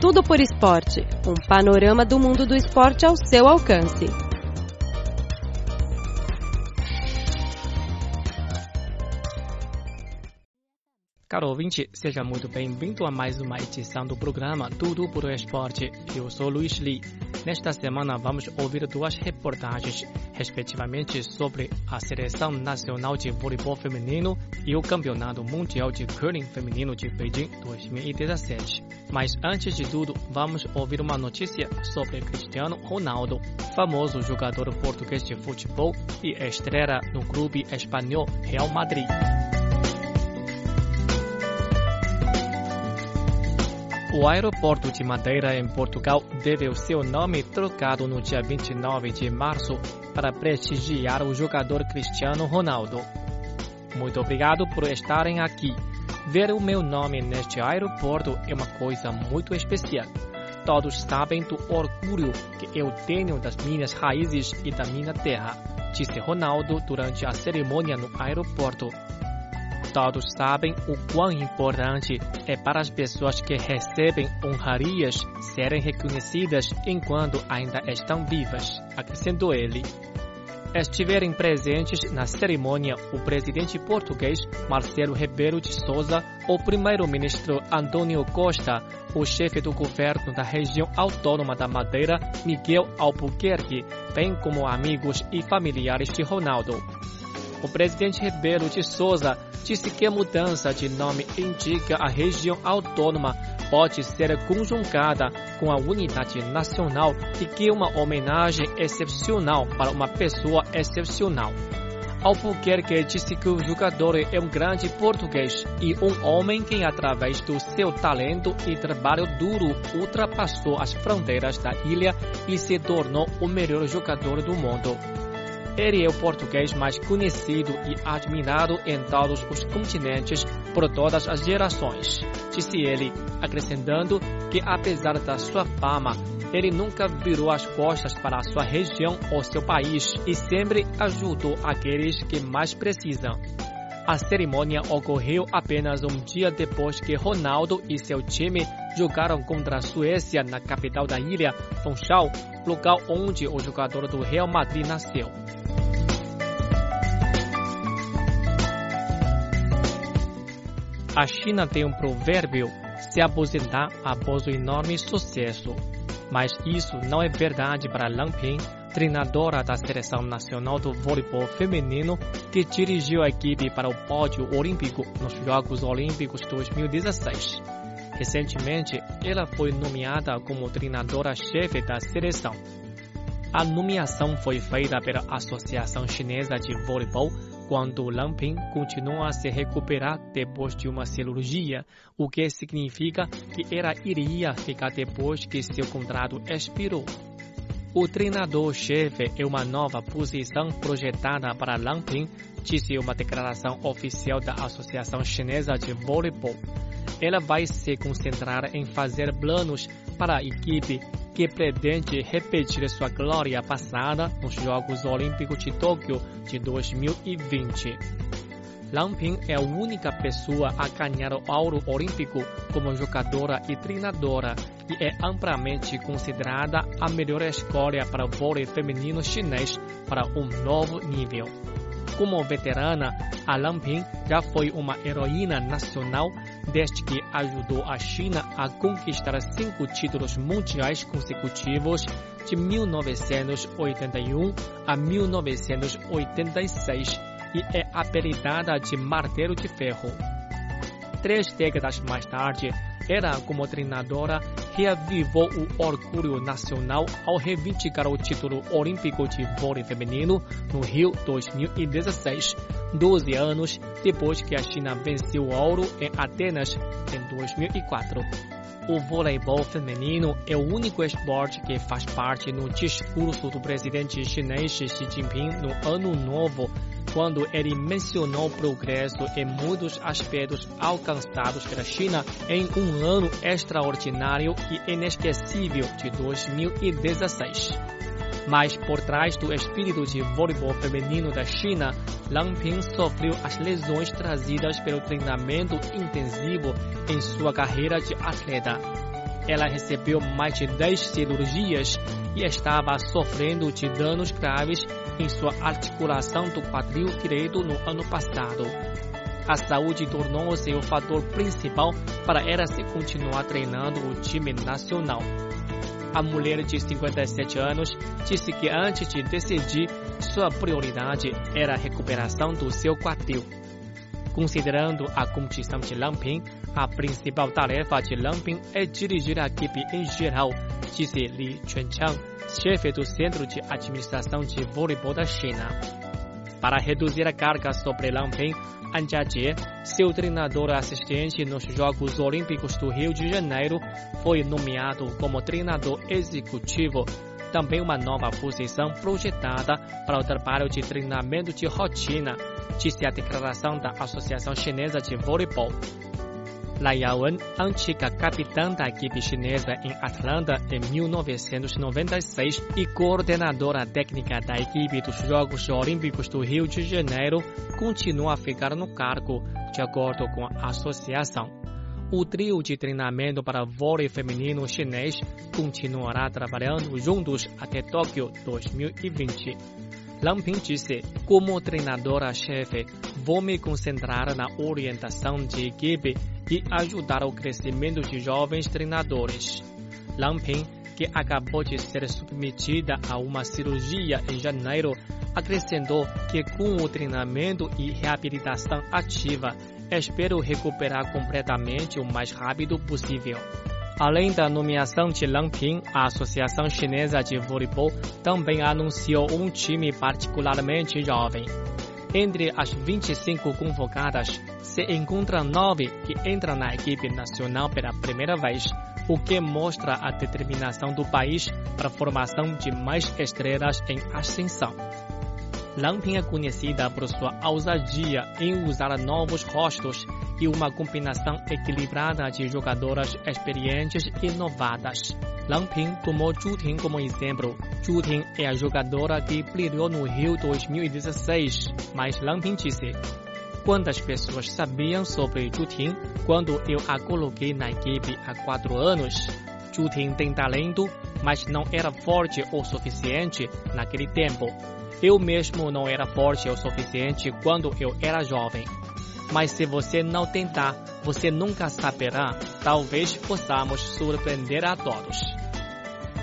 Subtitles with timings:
[0.00, 4.27] Tudo por Esporte um panorama do mundo do esporte ao seu alcance.
[11.38, 15.88] Caro ouvinte, seja muito bem-vindo a mais uma edição do programa Tudo por Esporte.
[16.12, 17.00] Eu sou Luiz Li.
[17.46, 24.36] Nesta semana vamos ouvir duas reportagens, respectivamente sobre a Seleção Nacional de Voleibol Feminino
[24.66, 28.82] e o Campeonato Mundial de Curling Feminino de Beijing 2017.
[29.12, 33.40] Mas antes de tudo, vamos ouvir uma notícia sobre Cristiano Ronaldo,
[33.76, 39.06] famoso jogador português de futebol e estrela no clube espanhol Real Madrid.
[44.20, 49.30] O aeroporto de Madeira, em Portugal, teve o seu nome trocado no dia 29 de
[49.30, 49.78] março
[50.12, 53.00] para prestigiar o jogador Cristiano Ronaldo.
[53.94, 55.72] Muito obrigado por estarem aqui.
[56.26, 60.08] Ver o meu nome neste aeroporto é uma coisa muito especial.
[60.66, 65.56] Todos sabem do orgulho que eu tenho das minhas raízes e da minha terra,
[65.92, 68.88] disse Ronaldo durante a cerimônia no aeroporto.
[69.92, 75.16] Todos sabem o quão importante é para as pessoas que recebem honrarias
[75.54, 79.82] serem reconhecidas enquanto ainda estão vivas, acrescentou ele.
[80.74, 84.38] Estiverem presentes na cerimônia o presidente português
[84.68, 88.82] Marcelo Rebelo de Souza, o primeiro-ministro Antônio Costa,
[89.14, 93.82] o chefe do governo da região autônoma da Madeira, Miguel Albuquerque,
[94.14, 96.74] bem como amigos e familiares de Ronaldo.
[97.62, 103.36] O presidente Rebelo de Souza disse que a mudança de nome indica a região autônoma
[103.70, 110.62] pode ser conjugada com a unidade nacional e que uma homenagem excepcional para uma pessoa
[110.72, 111.52] excepcional.
[112.22, 117.60] Albuquerque disse que o jogador é um grande português e um homem que, através do
[117.60, 122.14] seu talento e trabalho duro, ultrapassou as fronteiras da ilha
[122.48, 125.17] e se tornou o melhor jogador do mundo.
[125.78, 130.44] Ele é o português mais conhecido e admirado em todos os continentes
[130.74, 132.18] por todas as gerações,
[132.52, 134.18] disse ele, acrescentando
[134.50, 136.16] que apesar da sua fama,
[136.52, 141.56] ele nunca virou as costas para a sua região ou seu país e sempre ajudou
[141.62, 143.38] aqueles que mais precisam.
[144.04, 148.66] A cerimônia ocorreu apenas um dia depois que Ronaldo e seu time
[148.96, 151.52] jogaram contra a Suécia na capital da ilha,
[151.84, 152.32] Funchal,
[152.66, 155.30] local onde o jogador do Real Madrid nasceu.
[161.16, 162.68] A China tem um provérbio
[163.10, 165.74] se aposentar após o enorme sucesso.
[166.30, 168.58] Mas isso não é verdade para Lang Ping,
[168.92, 172.18] treinadora da Seleção Nacional do Voleibol Feminino,
[172.52, 177.62] que dirigiu a equipe para o pódio olímpico nos Jogos Olímpicos 2016.
[178.12, 182.52] Recentemente, ela foi nomeada como treinadora-chefe da seleção.
[183.52, 187.30] A nomeação foi feita pela Associação Chinesa de Voleibol
[187.68, 191.84] quando Lamping continua a se recuperar depois de uma cirurgia,
[192.16, 197.04] o que significa que ela iria ficar depois que seu contrato expirou.
[197.94, 202.28] O treinador-chefe é uma nova posição projetada para Lamping,
[202.62, 206.56] disse uma declaração oficial da Associação Chinesa de Voleibol.
[207.20, 211.00] Ela vai se concentrar em fazer planos para a equipe
[211.38, 217.96] que pretende repetir sua glória passada nos Jogos Olímpicos de Tóquio de 2020.
[218.92, 222.40] Lang Ping é a única pessoa a ganhar o ouro olímpico
[222.72, 224.56] como jogadora e treinadora
[224.90, 229.78] e é amplamente considerada a melhor escolha para o vôlei feminino chinês
[230.08, 231.44] para um novo nível.
[232.16, 233.16] Como veterana,
[233.46, 236.32] a Lamping já foi uma heroína nacional
[236.72, 242.04] desde que ajudou a China a conquistar cinco títulos mundiais consecutivos
[242.48, 244.52] de 1981
[244.86, 247.20] a 1986
[247.54, 250.10] e é apelidada de Martelo de Ferro.
[251.22, 252.70] Três décadas mais tarde,
[253.08, 254.40] ela, como treinadora,
[254.78, 260.40] reavivou o orgulho nacional ao reivindicar o título olímpico de vôlei feminino
[260.72, 262.54] no Rio 2016,
[262.94, 266.78] 12 anos depois que a China venceu o ouro em Atenas
[267.12, 268.20] em 2004.
[268.88, 274.70] O voleibol feminino é o único esporte que faz parte no discurso do presidente chinês
[274.70, 276.70] Xi Jinping no Ano Novo
[277.12, 284.54] quando ele mencionou o progresso em muitos aspectos alcançados pela China em um ano extraordinário
[284.70, 287.70] e inesquecível de 2016.
[288.46, 291.94] Mas por trás do espírito de voleibol feminino da China,
[292.30, 296.74] Lang Ping sofreu as lesões trazidas pelo treinamento intensivo
[297.08, 298.78] em sua carreira de atleta.
[299.48, 301.98] Ela recebeu mais de 10 cirurgias
[302.36, 304.86] e estava sofrendo de danos graves
[305.18, 308.64] em sua articulação do quadril direito no ano passado.
[309.48, 311.94] A saúde tornou-se o fator principal
[312.26, 315.20] para ela se continuar treinando o time nacional.
[316.14, 317.96] A mulher de 57 anos
[318.26, 319.88] disse que antes de decidir,
[320.20, 323.42] sua prioridade era a recuperação do seu quadril.
[324.34, 326.42] Considerando a competição de Langping,
[326.74, 330.50] a principal tarefa de Langping é dirigir a equipe em geral,
[330.94, 332.18] disse Li Chunchang,
[332.48, 335.68] chefe do Centro de Administração de Voleibol da China.
[336.60, 338.52] Para reduzir a carga sobre Langping,
[338.94, 339.54] An Jiajie,
[339.84, 343.78] seu treinador assistente nos Jogos Olímpicos do Rio de Janeiro,
[344.22, 347.04] foi nomeado como treinador executivo
[347.52, 352.36] também uma nova posição projetada para o trabalho de treinamento de rotina,
[352.78, 355.70] disse a declaração da Associação Chinesa de Voleibol.
[356.80, 364.54] Lai Yawen, antiga capitã da equipe chinesa em Atlanta em 1996 e coordenadora técnica da
[364.54, 367.42] equipe dos Jogos Olímpicos do Rio de Janeiro,
[367.76, 369.42] continua a ficar no cargo,
[369.74, 371.50] de acordo com a associação.
[372.12, 375.20] O trio de treinamento para vôlei feminino chinês
[375.56, 379.56] continuará trabalhando juntos até Tóquio 2020.
[380.22, 382.86] Lang Ping disse, como treinadora-chefe,
[383.16, 386.14] vou me concentrar na orientação de equipe
[386.50, 389.62] e ajudar o crescimento de jovens treinadores.
[390.16, 390.66] Lang Ping,
[390.96, 394.92] que acabou de ser submetida a uma cirurgia em janeiro,
[395.34, 399.54] acrescentou que com o treinamento e reabilitação ativa,
[399.90, 403.38] espero recuperar completamente o mais rápido possível.
[404.00, 407.90] Além da nomeação de Lang Ping, a Associação Chinesa de Voleibol
[408.22, 411.44] também anunciou um time particularmente jovem.
[412.14, 418.64] Entre as 25 convocadas, se encontram nove que entram na equipe nacional pela primeira vez,
[419.08, 424.74] o que mostra a determinação do país para a formação de mais estrelas em ascensão.
[425.76, 430.06] Langping é conhecida por sua ousadia em usar novos rostos
[430.40, 435.16] e uma combinação equilibrada de jogadoras experientes e novadas.
[435.48, 437.56] Langping tomou Zhu Ting como exemplo.
[437.84, 442.92] Zhu Ting é a jogadora que brilhou no Rio 2016, mas Langping disse:
[443.64, 445.96] Quantas pessoas sabiam sobre Zhu Ting
[446.26, 449.26] quando eu a coloquei na equipe há quatro anos?
[449.74, 450.88] Zhu Ting tem talento,
[451.22, 454.46] mas não era forte o suficiente naquele tempo.
[455.00, 458.64] Eu mesmo não era forte o suficiente quando eu era jovem.
[459.32, 462.34] Mas se você não tentar, você nunca saberá.
[462.62, 465.20] Talvez possamos surpreender a todos.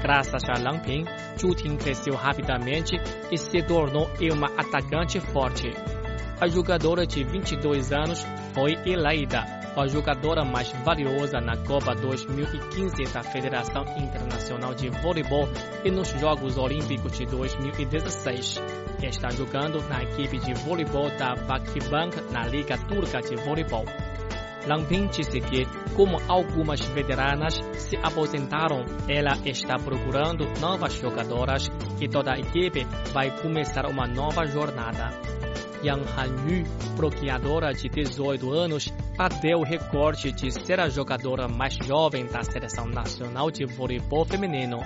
[0.01, 1.05] Graças a Lang Ping,
[1.39, 2.95] Zhu Ting cresceu rapidamente
[3.31, 5.71] e se tornou uma atacante forte.
[6.39, 13.21] A jogadora de 22 anos foi eleita a jogadora mais valiosa na Copa 2015 da
[13.23, 15.49] Federação Internacional de Voleibol
[15.83, 18.61] e nos Jogos Olímpicos de 2016.
[19.03, 23.85] Está jogando na equipe de voleibol da Vakbank na Liga Turca de Voleibol.
[24.65, 31.69] Langping disse que, como algumas veteranas se aposentaram, ela está procurando novas jogadoras
[31.99, 35.11] e toda a equipe vai começar uma nova jornada.
[35.83, 36.63] Yang Hanyu,
[36.97, 42.85] bloqueadora de 18 anos, bateu o recorde de ser a jogadora mais jovem da seleção
[42.85, 44.79] nacional de voleibol feminino.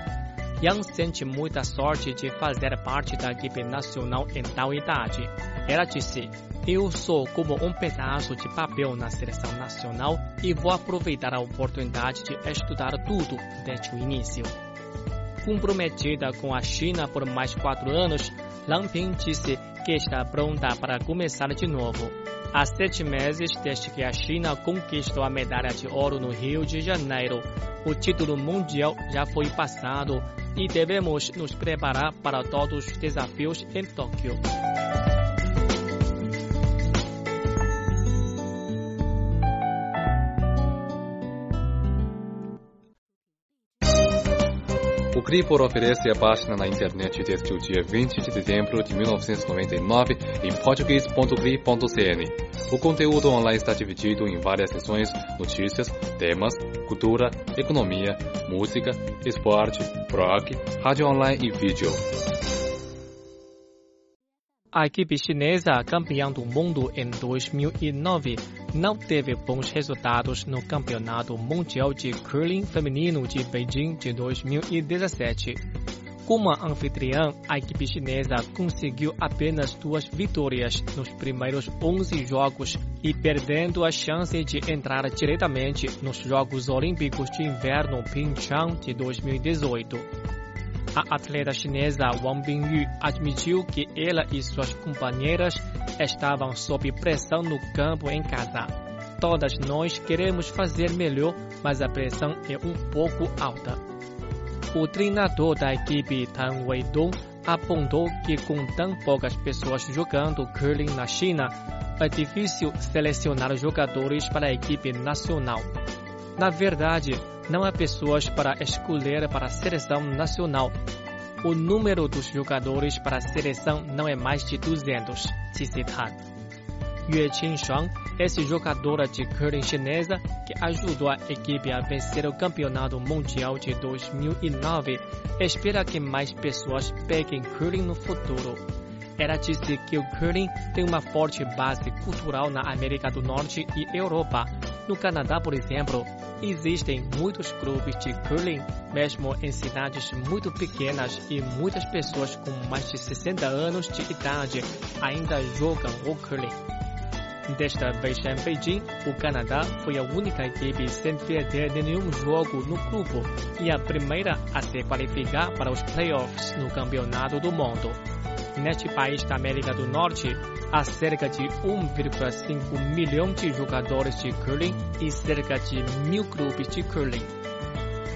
[0.62, 5.22] Yang sente muita sorte de fazer parte da equipe nacional em tal idade.
[5.68, 6.30] Ela disse:
[6.68, 12.24] Eu sou como um pedaço de papel na seleção nacional e vou aproveitar a oportunidade
[12.24, 14.44] de estudar tudo desde o início.
[15.46, 18.30] Comprometida com a China por mais quatro anos,
[18.68, 22.19] Lang Ping disse que está pronta para começar de novo.
[22.52, 26.82] Há sete meses desde que a China conquistou a medalha de ouro no Rio de
[26.82, 27.42] Janeiro,
[27.86, 30.24] o título mundial já foi passado
[30.58, 34.34] e devemos nos preparar para todos os desafios em Tóquio.
[45.30, 50.64] Cripor oferece a página na internet desde o dia 20 de dezembro de 1999 em
[50.64, 52.26] português.cri.cn.
[52.74, 55.08] O conteúdo online está dividido em várias seções,
[55.38, 56.56] notícias, temas,
[56.88, 58.18] cultura, economia,
[58.50, 58.90] música,
[59.24, 59.78] esporte,
[60.12, 60.50] blog,
[60.84, 61.92] rádio online e vídeo.
[64.72, 68.36] A equipe chinesa, campeã do mundo em 2009,
[68.74, 75.56] não teve bons resultados no Campeonato Mundial de Curling Feminino de Beijing de 2017.
[76.26, 83.84] Como anfitriã, a equipe chinesa conseguiu apenas duas vitórias nos primeiros 11 jogos e perdendo
[83.84, 90.39] a chance de entrar diretamente nos Jogos Olímpicos de Inverno Pyeongchang de 2018.
[90.96, 95.54] A atleta chinesa Wang Bingyu admitiu que ela e suas companheiras
[96.00, 98.66] estavam sob pressão no campo em casa.
[99.20, 103.78] Todas nós queremos fazer melhor, mas a pressão é um pouco alta.
[104.76, 107.12] O treinador da equipe Tan Weidong
[107.46, 111.50] apontou que com tão poucas pessoas jogando curling na China,
[112.00, 115.60] é difícil selecionar jogadores para a equipe nacional.
[116.38, 117.12] Na verdade,
[117.50, 120.72] não há pessoas para escolher para a seleção nacional.
[121.44, 126.16] O número dos jogadores para a seleção não é mais de 200, disse Tan.
[127.12, 127.90] Yue Qingshuang,
[128.20, 135.00] ex-jogadora de curling chinesa que ajudou a equipe a vencer o campeonato mundial de 2009,
[135.40, 138.56] espera que mais pessoas peguem curling no futuro.
[139.18, 143.98] Ela disse que o curling tem uma forte base cultural na América do Norte e
[143.98, 144.46] Europa.
[144.88, 146.06] No Canadá, por exemplo,
[146.42, 148.62] existem muitos clubes de curling,
[148.94, 154.62] mesmo em cidades muito pequenas e muitas pessoas com mais de 60 anos de idade
[155.02, 156.80] ainda jogam o curling.
[157.58, 162.78] Desta vez em Beijing, o Canadá foi a única equipe sem perder nenhum jogo no
[162.90, 163.24] grupo
[163.60, 167.90] e a primeira a se qualificar para os playoffs no Campeonato do Mundo.
[168.58, 170.28] Neste país da América do Norte,
[170.72, 176.84] há cerca de 1,5 milhão de jogadores de curling e cerca de mil clubes de
[176.84, 177.26] curling.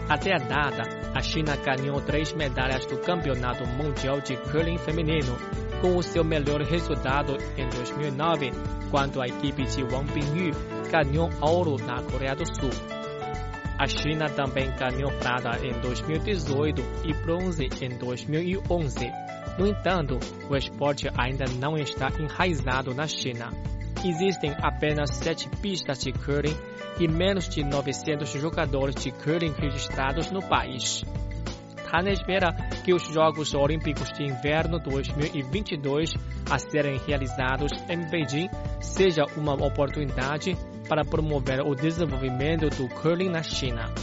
[0.08, 0.84] Até a data,
[1.16, 5.36] a China ganhou três medalhas do Campeonato Mundial de Curling Feminino,
[5.82, 8.52] com o seu melhor resultado em 2009,
[8.92, 10.54] quando a equipe de Wang Bingyu
[10.92, 13.03] ganhou ouro na Coreia do Sul.
[13.84, 19.12] A China também ganhou prata em 2018 e bronze em 2011.
[19.60, 20.18] No entanto,
[20.50, 23.50] o esporte ainda não está enraizado na China.
[24.02, 26.56] Existem apenas sete pistas de curling
[26.98, 31.04] e menos de 900 jogadores de curling registrados no país.
[31.92, 32.54] Han espera
[32.86, 36.14] que os Jogos Olímpicos de Inverno 2022
[36.50, 38.48] a serem realizados em Beijing
[38.80, 40.56] seja uma oportunidade
[40.88, 43.94] para promover o desenvolvimento do curling na China.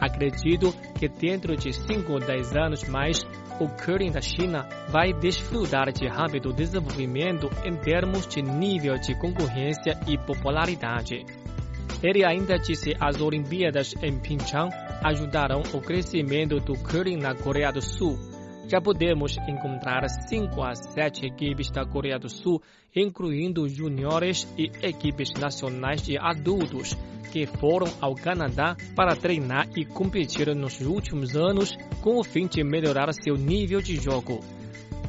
[0.00, 3.26] Acredito que dentro de 5 ou 10 anos mais,
[3.58, 9.98] o curling da China vai desfrutar de rápido desenvolvimento em termos de nível de concorrência
[10.06, 11.24] e popularidade.
[12.02, 14.70] Ele ainda disse as Olimpíadas em Pyeongchang
[15.02, 18.35] ajudarão o crescimento do curling na Coreia do Sul.
[18.68, 22.60] Já podemos encontrar 5 a 7 equipes da Coreia do Sul,
[22.94, 26.96] incluindo juniores e equipes nacionais de adultos,
[27.32, 32.64] que foram ao Canadá para treinar e competir nos últimos anos com o fim de
[32.64, 34.40] melhorar seu nível de jogo.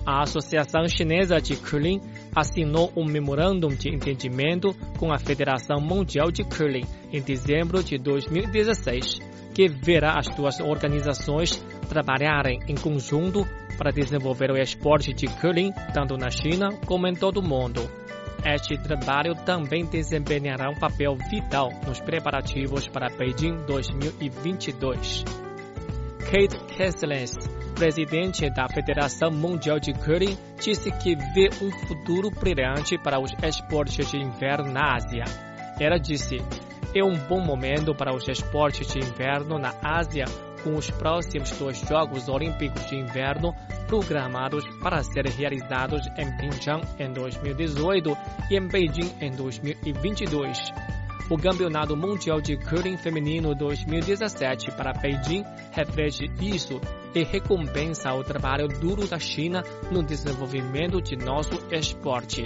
[0.05, 1.99] A Associação Chinesa de Curling
[2.35, 9.19] assinou um memorandum de entendimento com a Federação Mundial de Curling em dezembro de 2016,
[9.57, 11.57] que verá as duas organizações
[11.89, 13.43] trabalharem em conjunto
[13.75, 17.81] para desenvolver o esporte de curling tanto na China como em todo o mundo.
[18.45, 25.25] Este trabalho também desempenhará um papel vital nos preparativos para Beijing 2022.
[26.19, 27.33] Kate Kesselens,
[27.73, 34.11] presidente da Federação Mundial de Curling, disse que vê um futuro brilhante para os esportes
[34.11, 35.23] de inverno na Ásia.
[35.79, 36.37] Ela disse:
[36.93, 40.25] é um bom momento para os esportes de inverno na Ásia,
[40.63, 43.53] com os próximos dois Jogos Olímpicos de Inverno
[43.87, 48.17] programados para serem realizados em Pyeongchang em 2018
[48.51, 50.57] e em Beijing em 2022.
[51.29, 56.79] O Campeonato Mundial de Curling Feminino 2017 para Beijing reflete isso
[57.13, 62.45] e recompensa o trabalho duro da China no desenvolvimento de nosso esporte.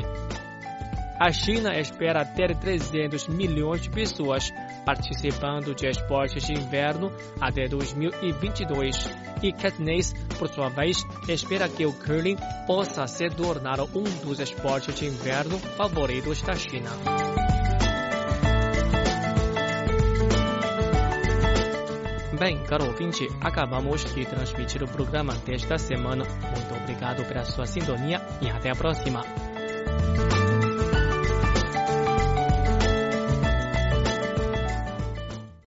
[1.21, 4.51] A China espera ter 300 milhões de pessoas
[4.83, 9.07] participando de esportes de inverno até 2022
[9.43, 10.97] e Katniss, por sua vez,
[11.29, 16.89] espera que o curling possa se tornar um dos esportes de inverno favoritos da China.
[22.39, 26.25] Bem, caro ouvinte, acabamos de transmitir o programa desta semana.
[26.25, 29.21] Muito obrigado pela sua sintonia e até a próxima.